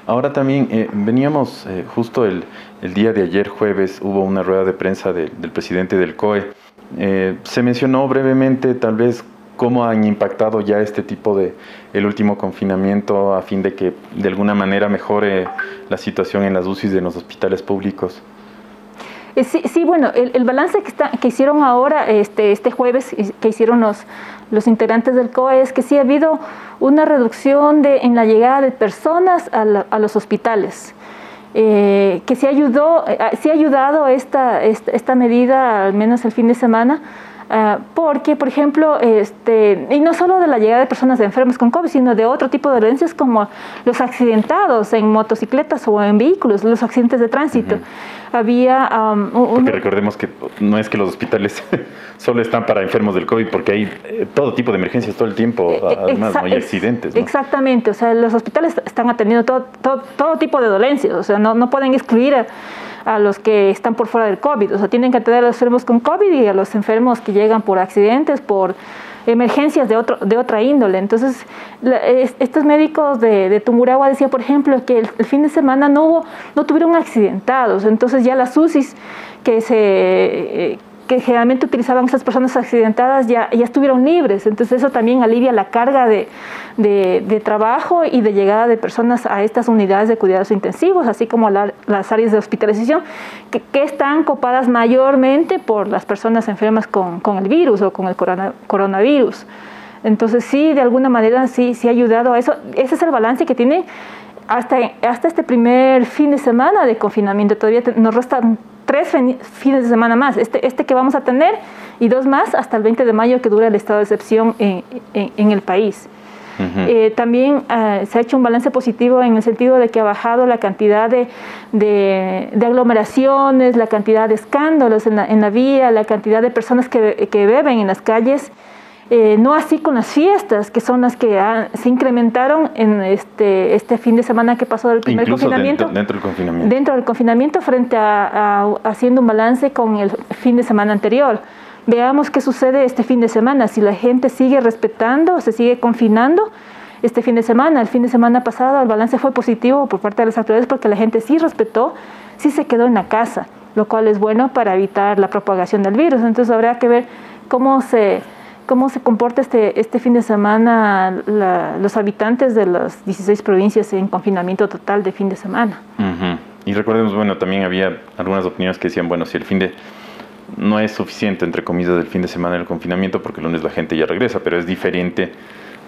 Ahora 0.06 0.34
también 0.34 0.68
eh, 0.72 0.90
veníamos 0.92 1.66
justo 1.96 2.26
el, 2.26 2.44
el, 2.82 2.94
día 2.94 3.14
de 3.14 3.24
ayer 3.24 3.48
jueves, 3.48 4.00
hubo 4.02 4.24
una 4.24 4.44
rueda 4.44 4.66
de 4.66 4.74
prensa 4.74 5.14
del 5.14 5.52
presidente 5.54 5.98
del 5.98 6.18
COE. 6.18 6.52
se 6.98 7.64
mencionó 7.64 8.08
brevemente 8.10 8.74
tal 8.74 8.96
vez 8.96 9.24
cómo 9.56 9.86
han 9.86 10.04
impactado 10.04 10.62
ya 10.62 10.80
este 10.80 11.04
tipo 11.04 11.38
de 11.38 11.54
el 11.94 12.06
último 12.06 12.38
confinamiento 12.38 13.34
a 13.34 13.42
fin 13.42 13.62
de 13.62 13.74
que 13.76 13.94
de 14.16 14.28
alguna 14.28 14.54
manera 14.54 14.90
mejore 14.90 15.48
la 15.90 15.98
situación 15.98 16.44
en 16.44 16.54
las 16.54 16.66
UCIs 16.66 16.92
de 16.92 17.02
los 17.02 17.16
hospitales 17.16 17.62
públicos. 17.62 18.22
Eh, 19.36 19.44
sí, 19.44 19.62
sí, 19.66 19.84
bueno, 19.84 20.12
el, 20.14 20.44
balance 20.46 20.82
que, 20.82 20.88
está, 20.88 21.12
que 21.12 21.28
hicieron 21.28 21.62
ahora, 21.62 22.10
este, 22.10 22.54
este 22.54 22.72
jueves, 22.72 23.14
que 23.42 23.50
hicieron 23.50 23.82
los, 23.82 24.06
los 24.50 24.66
integrantes 24.66 25.14
del 25.16 25.30
COE, 25.30 25.62
es 25.62 25.74
que 25.74 25.82
sí 25.82 25.98
ha 25.98 26.02
habido 26.02 26.40
una 26.80 27.04
reducción 27.04 27.82
de, 27.82 27.98
en 27.98 28.16
la 28.16 28.24
llegada 28.24 28.62
de 28.62 28.72
personas 28.72 29.50
a, 29.52 30.00
los 30.00 30.16
hospitales. 30.16 30.94
Eh, 31.54 32.22
que 32.26 32.36
sí, 32.36 32.48
ayudó, 32.48 33.06
eh, 33.08 33.18
sí 33.42 33.50
ha 33.50 33.54
ayudado 33.54 34.08
esta, 34.08 34.64
esta, 34.64 34.92
esta 34.92 35.16
medida, 35.16 35.86
al 35.86 35.94
menos 35.94 36.24
el 36.24 36.32
fin 36.32 36.48
de 36.48 36.54
semana, 36.54 37.02
Ah, 37.50 37.80
porque, 37.94 38.36
por 38.36 38.48
ejemplo, 38.48 39.00
este, 39.00 39.88
y 39.92 40.00
no 40.00 40.14
solo 40.14 40.40
de 40.40 40.48
la 40.48 40.58
llegada 40.58 40.82
de 40.82 40.88
personas 40.88 41.20
enfermas 41.20 41.58
con 41.58 41.70
COVID, 41.70 41.90
sino 41.90 42.16
de 42.16 42.26
otro 42.26 42.50
tipo 42.50 42.70
de 42.70 42.80
dolencias 42.80 43.14
como 43.14 43.48
los 43.86 44.02
accidentados 44.02 44.94
en 44.94 45.12
motocicletas 45.12 45.88
o 45.88 46.02
en 46.02 46.18
vehículos, 46.18 46.64
los 46.64 46.82
accidentes 46.82 47.20
de 47.20 47.28
tránsito. 47.28 47.78
Había 48.32 48.90
Porque 49.54 49.72
recordemos 49.72 50.18
que 50.18 50.28
no 50.60 50.78
es 50.78 50.90
que 50.90 50.98
los 50.98 51.10
hospitales 51.10 51.64
solo 52.18 52.42
están 52.42 52.66
para 52.66 52.82
enfermos 52.82 53.16
del 53.16 53.26
COVID, 53.26 53.48
porque 53.48 53.72
hay 53.72 53.84
eh, 54.06 54.28
todo 54.34 54.54
tipo 54.54 54.72
de 54.72 54.78
emergencias 54.78 55.16
todo 55.16 55.28
el 55.28 55.36
tiempo, 55.36 55.72
eh, 55.72 55.80
eh, 55.82 55.98
además 56.00 56.34
no 56.34 56.42
hay 56.42 56.54
accidentes. 56.54 57.16
Exactamente, 57.16 57.92
o 57.92 57.94
sea, 57.94 58.14
los 58.14 58.34
hospitales 58.34 58.76
están 58.86 59.10
atendiendo 59.10 59.46
todo, 59.46 59.68
todo, 59.82 60.04
todo 60.18 60.38
tipo 60.38 60.60
de 60.60 60.68
dolencias, 60.68 61.14
o 61.14 61.24
sea, 61.24 61.38
no, 61.38 61.54
no 61.54 61.70
pueden 61.70 61.94
excluir 61.94 62.36
a, 62.36 62.48
a 63.06 63.20
los 63.20 63.40
que 63.40 63.70
están 63.70 63.96
por 63.96 64.08
fuera 64.08 64.28
del 64.28 64.40
COVID. 64.40 64.76
O 64.76 64.78
sea, 64.80 64.88
tienen 64.88 65.12
que 65.12 65.20
atender 65.20 65.44
a 65.44 65.48
los 65.48 65.56
enfermos 65.56 65.86
con 65.86 66.00
COVID 66.00 66.32
y 66.32 66.48
a 66.48 66.54
los 66.54 66.74
enfermos 66.76 67.22
que 67.22 67.32
llegan 67.34 67.62
por 67.62 67.80
accidentes, 67.80 68.42
por 68.42 68.76
emergencias 69.28 69.88
de, 69.88 69.96
otro, 69.96 70.18
de 70.18 70.38
otra 70.38 70.62
índole. 70.62 70.98
Entonces, 70.98 71.46
estos 72.40 72.66
médicos 72.66 73.20
de, 73.20 73.50
de 73.50 73.60
Tumuragua 73.60 74.10
decían, 74.10 74.30
por 74.30 74.42
ejemplo, 74.42 74.86
que 74.86 75.00
el, 75.00 75.08
fin 75.26 75.44
de 75.44 75.50
semana 75.50 75.88
no, 75.88 76.06
hubo, 76.06 76.26
no 76.56 76.66
tuvieron 76.66 76.96
accidentados. 76.96 77.86
Entonces, 77.86 78.24
ya 78.24 78.36
las 78.36 78.58
UCIs 78.58 78.96
que 79.44 79.62
se... 79.62 79.76
Eh, 79.78 80.80
que 81.08 81.20
generalmente 81.20 81.66
utilizaban 81.66 82.06
esas 82.06 82.24
personas 82.24 82.58
accidentadas 82.58 83.28
ya, 83.28 83.50
ya 83.52 83.64
estuvieron 83.64 84.04
libres. 84.04 84.48
Entonces 84.48 84.80
eso 84.80 84.92
también 84.92 85.22
alivia 85.24 85.52
la 85.52 85.66
carga 85.66 86.08
de, 86.08 86.28
de, 86.78 87.42
trabajo 87.44 88.04
y 88.06 88.22
de 88.22 88.34
llegada 88.34 88.68
de 88.68 88.78
personas 88.78 89.26
a 89.26 89.44
estas 89.44 89.68
unidades 89.68 90.10
de 90.10 90.18
cuidados 90.18 90.52
intensivos, 90.52 91.08
así 91.08 91.28
como 91.28 91.50
las 91.50 92.12
áreas 92.12 92.32
de 92.32 92.38
hospitalización, 92.38 93.04
que, 93.52 93.62
que, 93.62 93.84
están 93.84 94.24
copadas 94.24 94.68
mayormente 94.68 95.60
por 95.60 95.88
las 95.88 96.06
personas 96.06 96.48
enfermas 96.48 96.88
con, 96.88 97.20
con 97.20 97.38
el 97.38 97.48
virus 97.48 97.82
o 97.82 97.94
con 97.94 98.08
el 98.08 98.16
coronavirus. 98.68 99.46
Entonces 100.04 100.44
sí, 100.44 100.74
de 100.74 100.82
alguna 100.82 101.10
manera 101.10 101.48
sí, 101.48 101.74
sí 101.76 101.88
ha 101.88 101.92
ayudado 101.92 102.34
a 102.34 102.40
eso. 102.40 102.56
Ese 102.76 102.96
es 102.96 103.02
el 103.02 103.12
balance 103.12 103.46
que 103.46 103.56
tiene 103.56 103.86
hasta, 104.48 104.78
hasta 105.08 105.28
este 105.28 105.44
primer 105.44 106.06
fin 106.06 106.32
de 106.32 106.38
semana 106.38 106.86
de 106.86 106.98
confinamiento. 106.98 107.58
Todavía 107.58 107.82
nos 107.96 108.14
restan 108.14 108.58
tres 108.86 109.10
fines 109.10 109.84
de 109.84 109.90
semana 109.90 110.16
más, 110.16 110.38
este, 110.38 110.66
este 110.66 110.86
que 110.86 110.94
vamos 110.94 111.16
a 111.16 111.22
tener 111.22 111.56
y 112.00 112.08
dos 112.08 112.26
más 112.26 112.56
hasta 112.56 112.78
el 112.78 112.84
20 112.84 113.06
de 113.06 113.14
mayo 113.14 113.42
que 113.42 113.50
dura 113.50 113.68
el 113.68 113.76
estado 113.76 114.00
de 114.00 114.04
excepción 114.04 114.56
en, 114.60 114.84
en, 115.14 115.52
el 115.52 115.62
país. 115.62 116.08
Eh, 116.58 117.12
también 117.18 117.64
ah, 117.68 118.02
se 118.08 118.18
ha 118.18 118.22
hecho 118.22 118.38
un 118.38 118.44
balance 118.44 118.72
positivo 118.72 119.22
en 119.22 119.36
el 119.36 119.44
sentido 119.44 119.76
de 119.76 119.90
que 119.90 120.00
ha 120.00 120.04
bajado 120.04 120.46
la 120.46 120.58
cantidad 120.58 121.10
de, 121.10 121.28
de, 121.74 122.66
aglomeraciones, 122.66 123.76
la 123.76 123.88
cantidad 123.88 124.30
de 124.30 124.36
escándalos 124.36 125.06
en 125.06 125.18
la, 125.18 125.26
en 125.26 125.42
la, 125.42 125.50
vía, 125.50 125.92
la 125.92 126.06
cantidad 126.06 126.42
de 126.42 126.52
personas 126.52 126.88
que, 126.88 127.28
que 127.30 127.46
beben 127.46 127.80
en 127.80 127.88
las 127.88 128.02
calles. 128.02 128.54
Eh, 129.12 129.38
no 129.38 129.54
así 129.54 129.78
con 129.78 129.94
las 129.96 130.08
fiestas, 130.08 130.72
que 130.72 130.80
son 130.80 131.02
las 131.02 131.16
que 131.16 131.40
se 131.74 131.90
incrementaron 131.90 132.72
en 132.74 133.04
este, 133.04 133.76
este 133.76 134.00
fin 134.00 134.16
de 134.16 134.24
semana 134.24 134.58
que 134.58 134.66
pasó 134.66 134.90
del 134.90 135.02
primer 135.02 135.30
confinamiento. 135.30 135.90
Dentro, 135.90 136.16
del 136.16 136.24
confinamiento. 136.24 136.76
Dentro 136.76 136.96
del 136.96 137.04
confinamiento, 137.04 137.62
frente 137.62 137.98
a, 137.98 138.64
haciendo 138.84 139.22
un 139.22 139.28
balance 139.28 139.72
con 139.72 139.98
el 139.98 140.10
fin 140.32 140.56
de 140.56 140.64
semana 140.64 140.92
anterior. 140.92 141.40
Veamos 141.86 142.32
qué 142.32 142.42
sucede 142.42 142.84
este 142.84 143.04
fin 143.04 143.20
de 143.20 143.28
semana, 143.28 143.68
si 143.68 143.80
la 143.80 143.94
gente 143.94 144.30
sigue 144.30 144.60
respetando, 144.60 145.40
se 145.40 145.52
sigue 145.52 145.80
confinando 145.80 146.52
este 147.04 147.22
fin 147.22 147.36
de 147.36 147.44
semana. 147.44 147.82
El 147.82 147.88
fin 147.88 148.02
de 148.02 148.10
semana 148.10 148.44
pasado 148.44 148.82
el 148.82 148.88
balance 148.88 149.20
fue 149.20 149.32
positivo 149.32 149.86
por 149.86 150.00
parte 150.00 150.24
de 150.24 150.28
las 150.28 150.38
autoridades 150.40 150.66
porque 150.66 150.90
la 150.90 150.96
gente 150.96 151.22
sí 151.22 151.38
respetó, 151.38 151.94
sí 152.38 152.50
se 152.50 152.66
quedó 152.66 152.88
en 152.88 152.96
la 152.96 153.08
casa, 153.08 153.46
lo 153.76 153.88
cual 153.88 154.08
es 154.08 154.18
bueno 154.18 154.52
para 154.52 154.74
evitar 154.74 155.20
la 155.20 155.28
propagación 155.28 155.84
del 155.84 155.94
virus. 155.94 156.22
Entonces 156.22 156.52
habrá 156.52 156.80
que 156.80 156.88
ver 156.88 157.06
cómo 157.50 157.82
se 157.82 158.24
cómo 158.66 158.90
se 158.90 159.00
comporta 159.00 159.42
este, 159.42 159.80
este 159.80 160.00
fin 160.00 160.14
de 160.14 160.22
semana 160.22 161.24
los 161.82 161.98
habitantes 161.98 162.56
de 162.56 162.66
las 162.66 163.06
16 163.06 163.42
provincias 163.42 163.94
en 163.94 164.08
confinamiento 164.08 164.68
total 164.68 165.04
de 165.04 165.12
fin 165.12 165.30
de 165.30 165.36
semana. 165.36 165.80
Y 166.66 166.74
recordemos, 166.74 167.14
bueno, 167.14 167.38
también 167.38 167.64
había 167.64 168.02
algunas 168.18 168.46
opiniones 168.46 168.78
que 168.78 168.88
decían, 168.88 169.08
bueno, 169.08 169.26
si 169.26 169.38
el 169.38 169.44
fin 169.44 169.60
de 169.60 169.74
no 170.58 170.80
es 170.80 170.92
suficiente, 170.92 171.46
entre 171.46 171.64
comillas, 171.64 171.96
del 171.96 172.08
fin 172.08 172.22
de 172.22 172.28
semana 172.28 172.56
del 172.56 172.66
confinamiento, 172.66 173.22
porque 173.22 173.42
el 173.42 173.46
lunes 173.46 173.64
la 173.64 173.70
gente 173.70 173.98
ya 173.98 174.06
regresa, 174.06 174.40
pero 174.40 174.58
es 174.58 174.66
diferente 174.66 175.32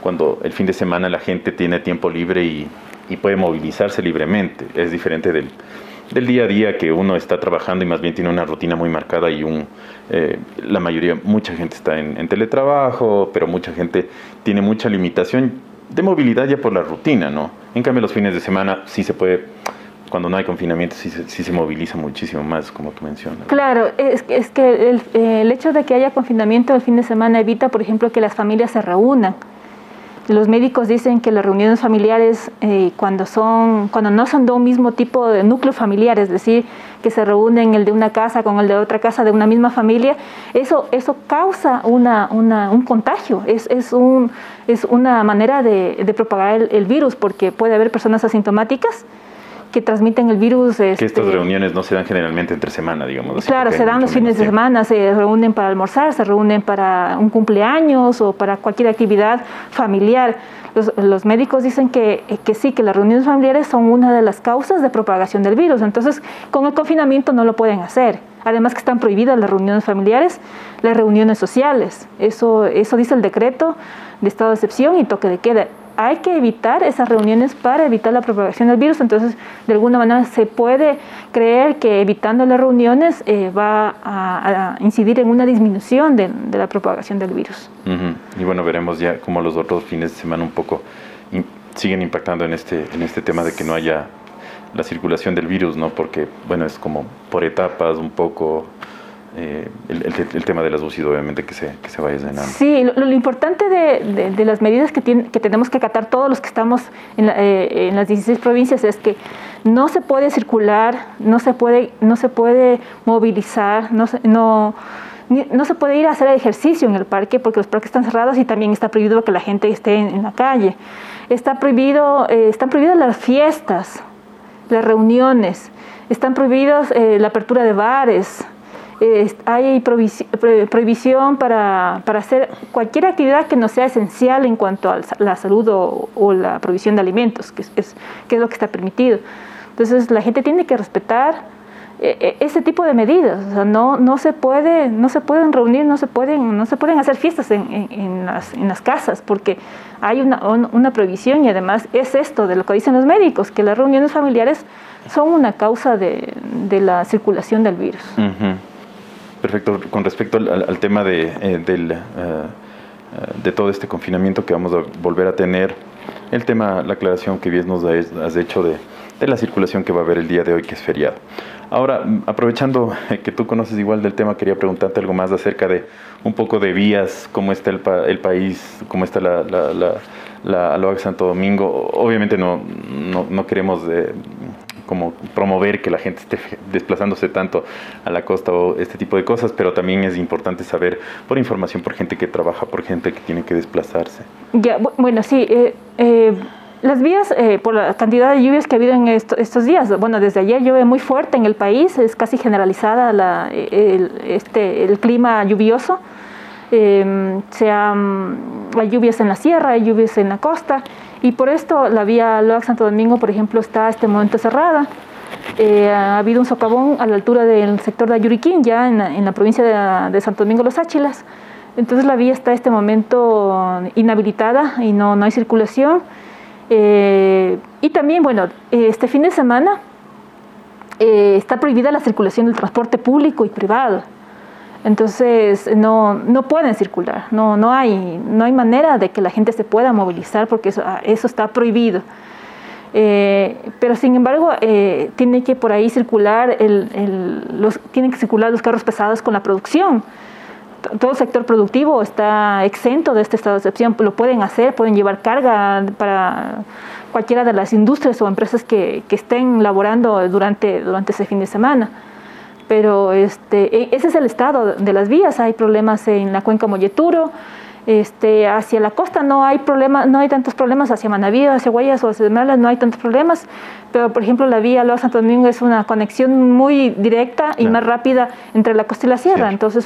cuando 0.02 0.40
el 0.44 0.52
fin 0.52 0.66
de 0.66 0.74
semana 0.74 1.10
la 1.10 1.20
gente 1.20 1.52
tiene 1.52 1.80
tiempo 1.80 2.10
libre 2.10 2.44
y, 2.44 2.68
y 3.10 3.18
puede 3.18 3.36
movilizarse 3.36 4.02
libremente. 4.02 4.68
Es 4.76 4.92
diferente 4.92 5.32
del, 5.32 5.50
del 6.12 6.26
día 6.26 6.44
a 6.44 6.48
día 6.48 6.78
que 6.78 6.92
uno 6.92 7.16
está 7.16 7.40
trabajando 7.40 7.84
y 7.84 7.88
más 7.88 8.02
bien 8.02 8.14
tiene 8.14 8.30
una 8.30 8.46
rutina 8.46 8.76
muy 8.76 8.90
marcada 8.90 9.30
y 9.30 9.44
un, 9.44 9.68
eh, 10.10 10.40
la 10.64 10.80
mayoría, 10.80 11.18
mucha 11.24 11.56
gente 11.56 11.76
está 11.76 12.00
en, 12.00 12.28
teletrabajo, 12.28 13.30
pero 13.34 13.48
mucha 13.48 13.74
gente 13.74 14.10
tiene 14.44 14.62
mucha 14.62 14.90
limitación 14.90 15.54
de 15.90 16.02
movilidad 16.02 16.48
ya 16.48 16.58
por 16.58 16.74
la 16.74 16.82
rutina, 16.82 17.30
¿no? 17.30 17.52
En 17.74 17.84
cambio 17.84 18.02
los 18.02 18.12
fines 18.12 18.34
de 18.34 18.40
semana 18.40 18.84
sí 18.86 19.04
se 19.04 19.14
puede, 19.14 19.46
cuando 20.10 20.30
no 20.30 20.38
hay 20.38 20.44
confinamiento, 20.44 20.96
sí, 20.96 21.10
sí 21.10 21.44
se 21.44 21.52
moviliza 21.52 21.98
muchísimo 21.98 22.44
más, 22.44 22.72
como 22.72 22.92
tú 22.92 23.06
mencionas. 23.06 23.48
Claro, 23.48 23.92
es, 23.98 24.24
es 24.28 24.50
que 24.50 24.90
el, 24.90 25.02
el 25.14 25.52
hecho 25.52 25.74
de 25.74 25.84
que 25.84 25.94
haya 25.94 26.12
confinamiento 26.12 26.76
el 26.76 26.82
fin 26.82 26.96
de 26.96 27.04
semana 27.04 27.40
evita, 27.40 27.70
por 27.70 27.82
ejemplo, 27.82 28.12
que 28.12 28.22
las 28.22 28.34
familias 28.34 28.72
se 28.72 28.82
reúnan 28.82 29.36
los 30.28 30.48
médicos 30.48 30.88
dicen 30.88 31.22
que 31.22 31.32
las 31.32 31.46
reuniones 31.46 31.80
familiares, 31.80 32.52
eh, 32.62 32.92
cuando, 32.98 33.26
son, 33.26 33.88
cuando 33.88 34.10
no 34.10 34.26
son 34.26 34.46
de 34.46 34.52
un 34.52 34.64
mismo 34.64 34.92
tipo 34.92 35.28
de 35.28 35.44
núcleo 35.44 35.74
familiar, 35.74 36.20
es 36.20 36.30
decir, 36.30 36.66
que 37.02 37.12
se 37.12 37.24
reúnen 37.24 37.76
el 37.76 37.86
de 37.86 37.92
una 37.92 38.10
casa 38.10 38.44
con 38.44 38.60
el 38.60 38.68
de 38.68 38.76
otra 38.76 39.00
casa 39.00 39.24
de 39.24 39.32
una 39.32 39.48
misma 39.48 39.70
familia, 39.70 40.18
eso, 40.54 40.88
eso 40.92 41.16
causa 41.28 41.82
una, 41.84 42.28
una, 42.32 42.72
un 42.72 42.82
contagio, 42.82 43.44
es, 43.48 43.68
es, 43.68 43.94
un, 43.94 44.32
es 44.68 44.84
una 44.86 45.24
manera 45.24 45.64
de, 45.64 46.04
de 46.06 46.14
propagar 46.14 46.62
el, 46.62 46.70
el, 46.72 46.86
virus, 46.86 47.16
porque 47.16 47.52
puede 47.52 47.76
haber 47.76 47.92
personas 47.92 48.24
asintomáticas 48.24 49.06
que 49.78 49.84
transmiten 49.84 50.32
el 50.32 50.38
virus. 50.38 50.78
que 50.78 50.92
estas 50.92 51.06
este, 51.06 51.22
reuniones 51.22 51.72
no 51.72 51.84
se 51.84 51.94
dan 51.94 52.04
generalmente 52.04 52.52
entre 52.52 52.72
semana, 52.72 53.06
digamos. 53.06 53.46
claro, 53.46 53.72
se 53.72 53.86
dan 53.86 54.02
los 54.02 54.10
fines 54.10 54.36
de 54.36 54.46
semana, 54.46 54.84
se 54.84 55.14
reúnen 55.14 55.54
para 55.54 55.68
almorzar, 55.68 56.14
se 56.14 56.24
reúnen 56.24 56.64
para 56.64 57.16
un 57.20 57.30
cumpleaños 57.30 58.20
o 58.20 58.34
para 58.34 58.58
cualquier 58.58 58.90
actividad 58.90 59.46
familiar. 59.70 60.38
Los, 60.96 61.26
médicos 61.26 61.62
dicen 61.62 61.90
que, 61.90 62.24
que, 62.44 62.56
sí, 62.56 62.72
que 62.72 62.82
las 62.82 62.96
reuniones 62.96 63.26
familiares 63.26 63.68
son 63.68 63.84
una 63.86 64.12
de 64.12 64.24
las 64.24 64.42
causas 64.42 64.82
de 64.82 64.90
propagación 64.90 65.44
del 65.44 65.54
virus. 65.54 65.84
Entonces, 65.84 66.24
con 66.50 66.66
el 66.66 66.74
confinamiento 66.74 67.32
no 67.32 67.46
lo 67.46 67.54
pueden 67.54 67.82
hacer. 67.82 68.20
Además 68.46 68.74
que 68.74 68.80
están 68.80 68.98
prohibidas 68.98 69.38
las 69.38 69.48
reuniones 69.48 69.86
familiares, 69.86 70.40
las 70.82 70.98
reuniones 70.98 71.38
sociales. 71.38 72.08
Eso, 72.18 72.66
eso 72.66 72.98
dice 72.98 73.14
el 73.14 73.22
decreto 73.22 73.76
de 74.22 74.28
estado 74.28 74.50
de 74.50 74.56
excepción 74.56 74.98
y 74.98 75.04
toque 75.04 75.28
de 75.28 75.38
queda 75.38 75.68
hay 75.98 76.18
que 76.18 76.38
evitar 76.38 76.84
esas 76.84 77.10
reuniones 77.10 77.56
para 77.56 77.86
evitar 77.86 78.14
la 78.14 78.22
propagación 78.22 78.70
del 78.70 78.78
virus. 78.78 79.02
Entonces, 79.02 79.36
de 79.66 79.74
alguna 79.74 79.98
manera 79.98 80.24
se 80.26 80.46
puede 80.46 80.98
creer 81.32 81.78
que 81.78 82.02
evitando 82.02 82.46
las 82.46 82.60
reuniones 82.60 83.24
eh, 83.26 83.52
va 83.56 83.96
a, 84.04 84.78
incidir 84.80 85.20
en 85.20 85.28
una 85.28 85.46
disminución 85.46 86.16
de, 86.16 86.30
la 86.52 86.68
propagación 86.68 87.20
del 87.20 87.32
virus. 87.32 87.70
Y 88.40 88.44
bueno, 88.44 88.64
veremos 88.64 89.00
ya 89.00 89.20
cómo 89.20 89.42
los 89.42 89.58
otros 89.58 89.84
fines 89.84 90.12
de 90.12 90.18
semana 90.18 90.44
un 90.44 90.52
poco 90.52 90.82
siguen 91.76 92.02
impactando 92.02 92.44
en 92.46 92.54
este, 92.54 92.86
en 92.94 93.04
este 93.04 93.22
tema 93.22 93.44
de 93.44 93.54
que 93.54 93.64
no 93.64 93.74
haya 93.74 94.08
la 94.74 94.84
circulación 94.84 95.36
del 95.36 95.48
virus, 95.48 95.78
¿no? 95.78 95.90
Porque, 95.90 96.28
bueno, 96.48 96.66
es 96.66 96.78
como 96.78 97.06
por 97.30 97.44
etapas 97.44 97.98
un 97.98 98.10
poco 98.10 98.66
eh, 99.40 99.68
el, 99.88 100.46
tema 100.46 100.64
de 100.64 100.72
las 100.72 100.82
UCI, 100.82 101.04
obviamente, 101.04 101.46
que 101.46 101.54
se, 101.54 101.72
que 101.84 101.90
se 101.90 102.02
vaya 102.02 102.18
llenando. 102.18 102.42
Sí, 102.42 102.84
lo, 102.84 103.12
importante 103.12 103.70
de, 103.70 104.32
de, 104.32 104.46
las 104.46 104.64
medidas 104.64 104.92
que, 104.92 105.00
tiene, 105.00 105.30
que 105.30 105.40
tenemos 105.40 105.70
que 105.70 105.78
acatar 105.78 106.10
todos 106.10 106.28
los 106.28 106.42
que 106.42 106.48
estamos 106.48 106.82
en, 107.18 107.30
eh, 107.30 107.90
en, 107.90 107.96
las 107.96 108.08
16 108.08 108.40
provincias 108.40 108.84
es 108.84 108.98
que 108.98 109.16
no 109.64 109.90
se 109.90 110.02
puede 110.02 110.32
circular, 110.32 111.10
no 111.20 111.38
se 111.38 111.54
puede, 111.54 111.92
no 112.02 112.16
se 112.16 112.30
puede 112.30 112.80
movilizar, 113.06 113.94
no 113.94 114.08
se, 114.08 114.20
no, 114.24 114.74
no 115.30 115.66
se 115.66 115.76
puede 115.76 115.98
ir 115.98 116.08
a 116.08 116.12
hacer 116.12 116.30
ejercicio 116.30 116.88
en 116.90 116.96
el 116.96 117.06
parque 117.06 117.40
porque 117.40 117.60
los 117.60 117.68
parques 117.68 117.90
están 117.90 118.06
cerrados 118.06 118.40
y 118.40 118.46
también 118.46 118.72
está 118.72 118.90
prohibido 118.90 119.24
que 119.24 119.32
la 119.32 119.40
gente 119.40 119.70
esté 119.70 119.98
en, 119.98 120.24
la 120.24 120.32
calle. 120.32 120.76
Está 121.30 121.60
prohibido, 121.60 122.28
eh, 122.28 122.50
están 122.50 122.72
prohibidas 122.72 122.98
las 122.98 123.16
fiestas, 123.16 124.02
las 124.72 124.84
reuniones, 124.84 125.70
están 126.10 126.34
prohibidos 126.34 126.92
la 126.96 127.28
apertura 127.28 127.64
de 127.64 127.74
bares, 127.74 128.44
hay 129.46 129.80
prohibición 129.82 131.38
para, 131.38 132.02
para, 132.06 132.20
hacer 132.20 132.50
cualquier 132.72 133.06
actividad 133.06 133.48
que 133.48 133.56
no 133.56 133.68
sea 133.68 133.86
esencial 133.86 134.46
en 134.46 134.56
cuanto 134.56 134.90
a 134.90 135.02
la 135.20 135.36
salud 135.36 135.68
o, 136.16 136.34
la 136.34 136.60
provisión 136.60 136.96
de 136.96 137.02
alimentos, 137.02 137.52
que 137.52 137.62
es, 137.62 137.96
que 138.28 138.36
es 138.36 138.42
lo 138.42 138.48
que 138.48 138.54
está 138.54 138.68
permitido. 138.68 139.20
Entonces 139.72 140.10
la 140.10 140.22
gente 140.22 140.42
tiene 140.42 140.66
que 140.66 140.76
respetar 140.76 141.58
eh, 142.00 142.16
eh, 142.20 142.38
ese 142.42 142.62
tipo 142.62 142.84
de 142.84 142.94
medidas. 142.94 143.44
O 143.48 143.52
sea, 143.56 143.66
no, 143.66 143.98
no, 143.98 144.20
se 144.20 144.32
puede, 144.32 144.88
no 144.88 145.10
se 145.10 145.20
pueden 145.20 145.52
reunir, 145.52 145.84
no 145.84 145.98
se 145.98 146.06
pueden, 146.06 146.56
no 146.56 146.68
se 146.68 146.78
pueden 146.78 147.00
hacer 147.00 147.16
fiestas 147.16 147.50
en, 147.50 147.88
en, 147.90 148.26
las, 148.28 148.54
en 148.54 148.68
las, 148.68 148.82
casas 148.82 149.24
porque 149.26 149.58
hay 150.00 150.22
una, 150.22 150.40
una, 150.48 150.92
prohibición 150.92 151.44
y 151.44 151.50
además 151.50 151.88
es 151.94 152.14
esto 152.14 152.46
de 152.46 152.56
lo 152.56 152.66
que 152.66 152.74
dicen 152.74 152.94
los 152.94 153.06
médicos, 153.06 153.50
que 153.50 153.64
las 153.64 153.76
reuniones 153.76 154.12
familiares 154.12 154.64
son 155.10 155.30
una 155.30 155.54
causa 155.54 155.98
de, 155.98 156.34
de 156.70 156.82
la 156.82 157.04
circulación 157.04 157.64
del 157.64 157.76
virus. 157.76 158.04
Perfecto. 159.48 159.80
Con 159.90 160.04
respecto 160.04 160.38
al, 160.38 160.80
tema 160.80 161.06
de, 161.06 161.28
eh, 161.28 161.32
eh, 161.42 161.64
eh, 161.66 161.94
de 163.42 163.52
todo 163.54 163.70
este 163.70 163.88
confinamiento 163.88 164.46
que 164.46 164.52
vamos 164.52 164.74
a 164.74 164.84
volver 165.02 165.26
a 165.26 165.38
tener, 165.38 165.74
el 166.34 166.44
tema, 166.44 166.84
la 166.84 166.96
aclaración 166.96 167.40
que 167.40 167.50
bien 167.50 167.66
nos 167.66 167.82
has 167.86 168.36
hecho 168.36 168.62
de, 168.62 168.76
de, 169.22 169.28
la 169.28 169.38
circulación 169.38 169.86
que 169.86 169.94
va 169.94 170.02
a 170.02 170.04
haber 170.04 170.18
el 170.18 170.28
día 170.28 170.44
de 170.44 170.54
hoy, 170.54 170.64
que 170.64 170.76
es 170.76 170.82
feriado. 170.82 171.16
Ahora, 171.70 172.04
aprovechando 172.26 172.92
que 173.24 173.32
tú 173.32 173.48
conoces 173.48 173.80
igual 173.80 174.02
del 174.02 174.16
tema, 174.16 174.36
quería 174.36 174.56
preguntarte 174.56 175.00
algo 175.00 175.14
más 175.14 175.32
acerca 175.32 175.66
de 175.70 175.86
un 176.26 176.34
poco 176.34 176.60
de 176.60 176.74
vías, 176.74 177.30
cómo 177.32 177.54
está 177.54 177.70
el, 177.70 177.80
el 178.06 178.20
país, 178.20 178.82
cómo 178.90 179.06
está 179.06 179.22
la, 179.22 179.44
la, 179.44 180.78
la, 180.78 181.00
Santo 181.00 181.26
Domingo. 181.26 181.90
Obviamente 181.94 182.38
no, 182.38 182.62
no, 182.90 183.26
no 183.30 183.48
queremos 183.48 183.88
como 184.88 185.14
promover 185.36 185.84
que 185.84 185.92
la 185.92 186.00
gente 186.00 186.22
esté 186.22 186.40
desplazándose 186.72 187.30
tanto 187.30 187.64
a 188.04 188.10
la 188.10 188.26
costa 188.26 188.52
o 188.52 188.80
este 188.80 188.98
tipo 188.98 189.16
de 189.18 189.24
cosas, 189.24 189.52
pero 189.52 189.74
también 189.74 190.04
es 190.04 190.18
importante 190.18 190.64
saber 190.64 191.00
por 191.28 191.38
información, 191.38 191.84
por 191.84 191.94
gente 191.94 192.18
que 192.18 192.26
trabaja, 192.26 192.66
por 192.66 192.82
gente 192.82 193.14
que 193.14 193.20
tiene 193.20 193.44
que 193.44 193.54
desplazarse. 193.54 194.24
Ya, 194.54 194.80
bueno, 194.98 195.22
sí. 195.22 195.46
Eh, 195.48 195.76
eh, 196.00 196.34
las 196.82 197.02
vías, 197.02 197.34
eh, 197.36 197.60
por 197.60 197.74
la 197.74 197.94
cantidad 197.96 198.34
de 198.34 198.44
lluvias 198.44 198.68
que 198.68 198.76
ha 198.76 198.78
habido 198.78 198.94
en 198.94 199.08
estos 199.08 199.66
días, 199.66 200.00
bueno, 200.00 200.20
desde 200.20 200.40
ayer 200.40 200.62
llueve 200.62 200.86
muy 200.86 201.00
fuerte 201.00 201.38
en 201.38 201.46
el 201.46 201.56
país, 201.56 201.98
es 201.98 202.16
casi 202.16 202.38
generalizada 202.38 203.14
la, 203.14 203.50
el, 203.52 204.12
este, 204.24 204.84
el 204.84 205.00
clima 205.00 205.44
lluvioso. 205.44 206.00
Eh, 206.72 207.40
sea, 207.50 207.96
hay 208.78 208.90
lluvias 208.90 209.20
en 209.22 209.30
la 209.30 209.36
sierra, 209.36 209.70
hay 209.70 209.84
lluvias 209.86 210.18
en 210.18 210.30
la 210.30 210.38
costa, 210.38 210.84
y 211.22 211.32
por 211.32 211.50
esto 211.50 211.90
la 211.90 212.04
vía 212.04 212.42
Loax 212.42 212.66
Santo 212.68 212.84
Domingo, 212.86 213.18
por 213.18 213.30
ejemplo, 213.30 213.60
está 213.60 213.90
este 213.90 214.08
momento 214.08 214.38
cerrada. 214.38 214.88
Eh, 215.58 215.90
ha 215.90 216.20
habido 216.20 216.40
un 216.40 216.46
socavón 216.46 216.98
a 217.00 217.08
la 217.08 217.16
altura 217.16 217.44
del 217.44 217.80
sector 217.80 218.08
de 218.10 218.16
Ayuriquín, 218.16 218.64
ya 218.64 218.88
en 218.88 219.26
la, 219.26 219.32
provincia 219.32 220.10
de, 220.10 220.22
Santo 220.22 220.44
Domingo 220.44 220.64
Los 220.64 220.78
Áchilas. 220.78 221.26
Entonces 221.76 222.06
la 222.06 222.16
vía 222.16 222.34
está 222.34 222.52
a 222.52 222.54
este 222.54 222.70
momento 222.70 223.82
inhabilitada 223.96 224.76
y 224.84 224.94
no, 224.94 225.16
no 225.16 225.26
hay 225.26 225.32
circulación. 225.32 226.02
Eh, 226.70 227.58
y 227.82 227.90
también, 227.90 228.24
bueno, 228.24 228.48
este 228.72 229.08
fin 229.08 229.22
de 229.22 229.32
semana 229.32 229.80
eh, 231.00 231.36
está 231.38 231.60
prohibida 231.60 231.92
la 231.92 232.00
circulación 232.00 232.48
del 232.48 232.56
transporte 232.56 232.98
público 232.98 233.46
y 233.46 233.50
privado. 233.50 234.04
Entonces 234.84 235.70
no, 235.76 236.14
no 236.14 236.44
pueden 236.44 236.76
circular, 236.76 237.26
no, 237.32 237.58
no, 237.58 237.74
hay, 237.74 238.22
no 238.26 238.46
hay 238.46 238.52
manera 238.52 238.98
de 238.98 239.10
que 239.10 239.22
la 239.22 239.30
gente 239.30 239.52
se 239.52 239.64
pueda 239.64 239.92
movilizar 239.92 240.48
porque 240.48 240.70
eso, 240.70 240.82
ah, 240.86 241.02
eso 241.04 241.28
está 241.28 241.48
prohibido. 241.48 242.02
Eh, 242.94 243.58
pero 243.80 243.96
sin 243.96 244.16
embargo, 244.16 244.52
eh, 244.62 245.12
tiene 245.16 245.44
que 245.44 245.56
por 245.56 245.72
ahí 245.72 245.90
circular 245.90 246.56
el, 246.60 246.90
el, 246.94 247.62
los, 247.62 247.80
tienen 247.92 248.12
que 248.12 248.18
circular 248.18 248.52
los 248.52 248.62
carros 248.62 248.84
pesados 248.84 249.22
con 249.22 249.34
la 249.34 249.44
producción. 249.44 250.04
Todo 251.00 251.12
el 251.12 251.18
sector 251.18 251.44
productivo 251.44 252.02
está 252.02 252.64
exento 252.64 253.14
de 253.14 253.22
este 253.22 253.36
estado 253.36 253.56
de 253.56 253.60
excepción, 253.60 253.96
lo 254.00 254.12
pueden 254.14 254.42
hacer, 254.42 254.74
pueden 254.74 254.96
llevar 254.96 255.22
carga 255.22 255.86
para 255.98 256.60
cualquiera 257.12 257.44
de 257.44 257.52
las 257.52 257.74
industrias 257.74 258.22
o 258.22 258.28
empresas 258.28 258.64
que, 258.64 259.04
que 259.10 259.16
estén 259.16 259.64
laborando 259.64 260.30
durante, 260.30 260.82
durante 260.82 261.12
ese 261.12 261.26
fin 261.26 261.40
de 261.40 261.48
semana 261.48 261.90
pero 262.68 263.14
este, 263.14 263.84
e, 263.84 263.90
ese 263.92 264.08
es 264.08 264.16
el 264.16 264.26
estado 264.26 264.74
de 264.74 264.94
las 264.94 265.10
vías. 265.10 265.40
Hay 265.40 265.54
problemas 265.54 266.08
en 266.08 266.34
la 266.34 266.42
cuenca 266.42 266.68
Molleturo, 266.68 267.32
este, 267.88 268.50
hacia 268.50 268.82
la 268.82 268.92
costa 268.92 269.24
no 269.24 269.46
hay 269.46 269.60
problema, 269.60 270.06
no 270.06 270.20
hay 270.20 270.28
tantos 270.28 270.54
problemas, 270.54 270.92
hacia 270.92 271.10
Manaví, 271.10 271.46
hacia 271.46 271.72
Guayas 271.72 272.04
o 272.04 272.10
hacia 272.10 272.26
Esmeraldas 272.26 272.60
no 272.60 272.68
hay 272.68 272.76
tantos 272.76 273.00
problemas, 273.00 273.48
pero 273.94 274.12
por 274.12 274.24
ejemplo 274.24 274.46
la 274.46 274.60
vía 274.60 274.84
Loa 274.84 274.98
Santo 274.98 275.22
Domingo 275.22 275.48
es 275.48 275.62
una 275.62 275.86
conexión 275.86 276.52
muy 276.52 276.90
directa 276.90 277.52
y 277.58 277.70
más 277.70 277.86
rápida 277.86 278.28
entre 278.54 278.74
la 278.74 278.84
costa 278.84 279.08
y 279.08 279.10
la 279.10 279.18
sierra, 279.18 279.50
entonces 279.50 279.86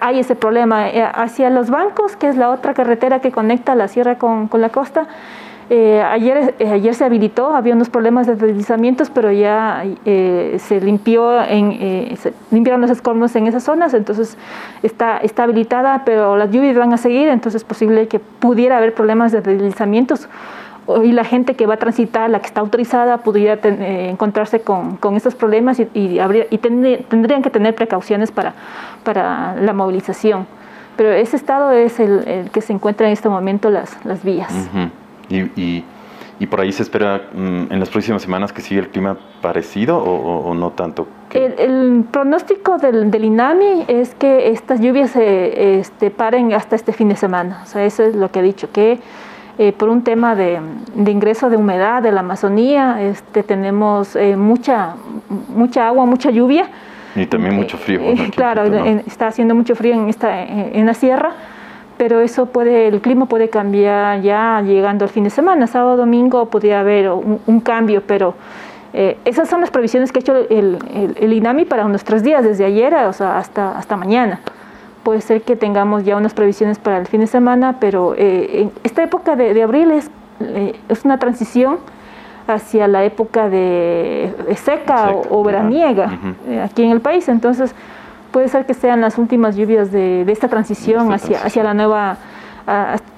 hay 0.00 0.18
ese 0.18 0.34
problema. 0.34 0.88
Eh, 0.88 1.02
hacia 1.02 1.50
los 1.50 1.70
bancos, 1.70 2.16
que 2.16 2.28
es 2.28 2.36
la 2.36 2.50
otra 2.50 2.74
carretera 2.74 3.20
que 3.20 3.30
conecta 3.30 3.76
la 3.76 3.86
sierra 3.86 4.18
con, 4.18 4.48
con 4.48 4.60
la 4.60 4.70
costa, 4.70 5.06
eh, 5.72 6.02
ayer, 6.02 6.56
eh, 6.58 6.68
ayer 6.68 6.92
se 6.96 7.04
habilitó, 7.04 7.54
había 7.54 7.76
unos 7.76 7.88
problemas 7.88 8.26
de 8.26 8.34
deslizamientos, 8.34 9.08
pero 9.08 9.30
ya 9.30 9.84
eh, 10.04 10.56
se 10.58 10.80
limpió, 10.80 11.40
se 11.44 12.32
limpiaron 12.50 12.80
los 12.80 12.90
escombros 12.90 13.36
en 13.36 13.46
esas 13.46 13.62
zonas, 13.62 13.94
entonces 13.94 14.36
está, 14.82 15.18
está 15.18 15.44
habilitada, 15.44 16.02
pero 16.04 16.36
las 16.36 16.50
lluvias 16.50 16.76
van 16.76 16.92
a 16.92 16.96
seguir, 16.96 17.28
entonces 17.28 17.62
es 17.62 17.64
posible 17.64 18.08
que 18.08 18.18
pudiera 18.18 18.78
haber 18.78 18.94
problemas 18.94 19.30
de 19.30 19.42
deslizamientos 19.42 20.28
y 21.04 21.12
la 21.12 21.22
gente 21.22 21.54
que 21.54 21.66
va 21.66 21.74
a 21.74 21.76
transitar, 21.76 22.28
la 22.30 22.40
que 22.40 22.46
está 22.46 22.60
autorizada, 22.60 23.18
pudiera 23.18 23.60
encontrarse 23.62 24.62
con, 24.62 24.96
con, 24.96 25.14
estos 25.14 25.36
problemas 25.36 25.78
y 25.78 26.58
tendrían 26.58 27.42
que 27.42 27.50
tener 27.50 27.76
precauciones 27.76 28.32
para, 28.32 28.54
para 29.04 29.54
la 29.54 29.72
movilización. 29.72 30.48
Pero 30.96 31.12
ese 31.12 31.36
estado 31.36 31.70
es 31.70 32.00
el, 32.00 32.50
que 32.52 32.60
se 32.60 32.72
encuentra 32.72 33.06
en 33.06 33.12
este 33.12 33.28
momento 33.28 33.70
las, 33.70 34.04
las 34.04 34.24
vías. 34.24 34.52
Y, 35.30 35.84
y, 36.38 36.46
por 36.46 36.60
ahí 36.60 36.72
se 36.72 36.82
espera 36.82 37.28
mm, 37.32 37.70
en 37.70 37.80
las 37.80 37.90
próximas 37.90 38.22
semanas 38.22 38.52
que 38.52 38.62
siga 38.62 38.80
el 38.80 38.88
clima 38.88 39.16
parecido 39.40 39.98
o, 39.98 40.54
no 40.54 40.70
tanto. 40.70 41.06
El, 41.32 42.04
pronóstico 42.10 42.78
del, 42.78 43.10
del, 43.10 43.24
INAMI 43.24 43.84
es 43.88 44.14
que 44.14 44.50
estas 44.50 44.80
lluvias 44.80 45.10
se 45.10 45.78
este, 45.78 46.10
paren 46.10 46.52
hasta 46.52 46.76
este 46.76 46.92
fin 46.92 47.10
de 47.10 47.16
semana. 47.16 47.60
O 47.62 47.66
sea, 47.66 47.84
eso 47.84 48.02
es 48.02 48.16
lo 48.16 48.30
que 48.30 48.40
ha 48.40 48.42
dicho, 48.42 48.70
que 48.72 48.98
eh, 49.58 49.72
por 49.72 49.90
un 49.90 50.02
tema 50.02 50.34
de, 50.34 50.58
de, 50.94 51.10
ingreso 51.10 51.50
de 51.50 51.56
humedad 51.56 52.02
de 52.02 52.10
la 52.10 52.20
Amazonía, 52.20 53.02
este, 53.02 53.42
tenemos 53.42 54.16
eh, 54.16 54.34
mucha, 54.34 54.94
mucha 55.54 55.86
agua, 55.86 56.06
mucha 56.06 56.30
lluvia. 56.30 56.68
Y 57.14 57.26
también 57.26 57.54
mucho 57.54 57.76
frío. 57.76 58.00
Eh, 58.00 58.30
claro, 58.34 58.64
está 59.06 59.26
haciendo 59.26 59.54
mucho 59.54 59.74
frío 59.74 59.94
en, 59.94 60.08
esta, 60.08 60.42
en 60.42 60.86
la 60.86 60.94
sierra 60.94 61.34
pero 62.00 62.22
eso 62.22 62.46
puede, 62.46 62.88
el 62.88 63.02
clima 63.02 63.26
puede 63.26 63.50
cambiar 63.50 64.22
ya 64.22 64.62
llegando 64.62 65.04
al 65.04 65.10
fin 65.10 65.24
de 65.24 65.28
semana, 65.28 65.66
sábado, 65.66 65.98
domingo 65.98 66.46
podría 66.46 66.80
haber 66.80 67.10
un, 67.10 67.60
cambio, 67.60 68.02
pero 68.06 68.34
Eh, 68.92 69.18
esas 69.24 69.48
son 69.48 69.60
las 69.60 69.70
previsiones 69.70 70.10
que 70.10 70.18
ha 70.18 70.22
hecho 70.22 70.34
el, 70.34 70.78
el, 71.20 71.32
INAMI 71.32 71.64
para 71.66 71.84
nuestros 71.84 72.22
días, 72.22 72.42
desde 72.42 72.64
ayer 72.64 72.92
o 73.06 73.12
sea, 73.12 73.38
hasta, 73.38 73.78
hasta 73.78 73.96
mañana. 73.96 74.40
Puede 75.04 75.20
ser 75.20 75.42
que 75.42 75.56
tengamos 75.56 76.02
ya 76.04 76.16
unas 76.16 76.32
previsiones 76.32 76.78
para 76.78 76.96
el 76.96 77.06
fin 77.06 77.20
de 77.20 77.26
semana, 77.26 77.76
pero 77.78 78.14
eh, 78.16 78.62
en 78.62 78.72
esta 78.82 79.02
época 79.02 79.36
de, 79.36 79.52
de 79.52 79.62
abril 79.62 79.90
es, 79.90 80.10
eh, 80.40 80.74
es, 80.88 81.04
una 81.04 81.18
transición 81.18 81.78
hacia 82.48 82.88
la 82.88 83.04
época 83.04 83.50
de 83.50 84.32
seca, 84.56 85.12
o, 85.28 85.44
veraniega 85.44 86.18
aquí 86.64 86.82
en 86.82 86.92
el 86.92 87.00
país. 87.00 87.28
Entonces, 87.28 87.74
puede 88.30 88.48
ser 88.48 88.66
que 88.66 88.74
sean 88.74 89.00
las 89.00 89.18
últimas 89.18 89.56
lluvias 89.56 89.90
de, 89.90 90.24
de 90.24 90.32
esta 90.32 90.48
transición, 90.48 91.12
hacia, 91.12 91.42
hacia 91.42 91.62
la 91.62 91.74
nueva 91.74 92.18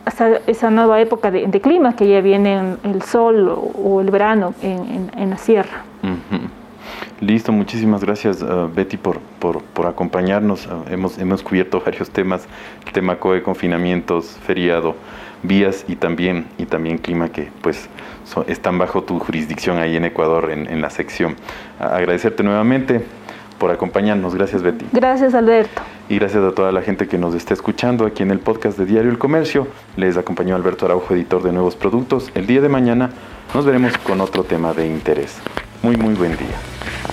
hasta 0.05 0.41
esa 0.47 0.71
nueva 0.71 1.01
época 1.01 1.31
de, 1.31 1.61
clima 1.61 1.95
que 1.95 2.09
ya 2.09 2.21
viene 2.21 2.77
el 2.85 3.03
sol 3.03 3.49
o, 3.49 4.01
el 4.01 4.11
verano 4.11 4.55
en, 4.63 5.31
la 5.31 5.37
sierra. 5.37 5.85
Listo, 7.21 7.53
muchísimas 7.53 8.03
gracias 8.03 8.43
uh, 8.43 8.69
Betty 8.75 8.97
por, 8.97 9.21
por, 9.21 9.87
acompañarnos. 9.87 10.67
Uh, 10.67 10.91
hemos, 10.91 11.19
hemos 11.19 11.43
cubierto 11.43 11.81
varios 11.85 12.11
temas, 12.11 12.49
el 12.85 12.93
tema 12.93 13.17
COE, 13.17 13.43
confinamientos, 13.43 14.39
feriado, 14.45 14.97
vías 15.45 15.85
y 15.87 15.95
también, 15.95 16.47
y 16.59 16.67
también 16.67 16.99
clima 16.99 17.29
que 17.29 17.49
pues 17.63 17.89
están 18.49 18.79
bajo 18.79 19.05
tu 19.05 19.21
jurisdicción 19.21 19.79
ahí 19.79 19.97
en 19.97 20.05
Ecuador 20.05 20.51
en, 20.51 20.69
en 20.69 20.81
la 20.81 20.91
sección. 20.91 21.37
agradecerte 21.79 22.43
nuevamente 22.43 23.05
por 23.63 23.71
acompañarnos. 23.71 24.35
Gracias, 24.35 24.61
Betty. 24.61 24.87
Gracias, 24.91 25.35
Alberto. 25.35 25.83
Y 26.09 26.19
gracias 26.19 26.43
a 26.43 26.51
toda 26.51 26.73
la 26.73 26.83
gente 26.83 27.07
que 27.07 27.17
nos 27.17 27.33
está 27.33 27.55
escuchando 27.55 28.05
aquí 28.05 28.25
en 28.25 28.33
el 28.33 28.41
podcast 28.41 28.77
de 28.77 28.87
Diario 28.87 29.09
El 29.09 29.19
Comercio. 29.19 29.69
Les 29.95 30.17
acompañó 30.17 30.57
Alberto 30.57 30.85
Araujo, 30.85 31.15
editor 31.15 31.45
de 31.45 31.53
Nuevos 31.53 31.77
Productos. 31.77 32.33
El 32.35 32.49
día 32.49 32.61
de 32.61 32.69
mañana 32.69 33.11
nos 33.55 33.65
veremos 33.65 33.97
con 33.99 34.21
otro 34.21 34.43
tema 34.43 34.75
de 34.75 34.89
interés. 34.89 35.39
Muy, 35.81 35.97
muy 35.97 36.15
buen 36.15 36.37
día. 36.37 37.12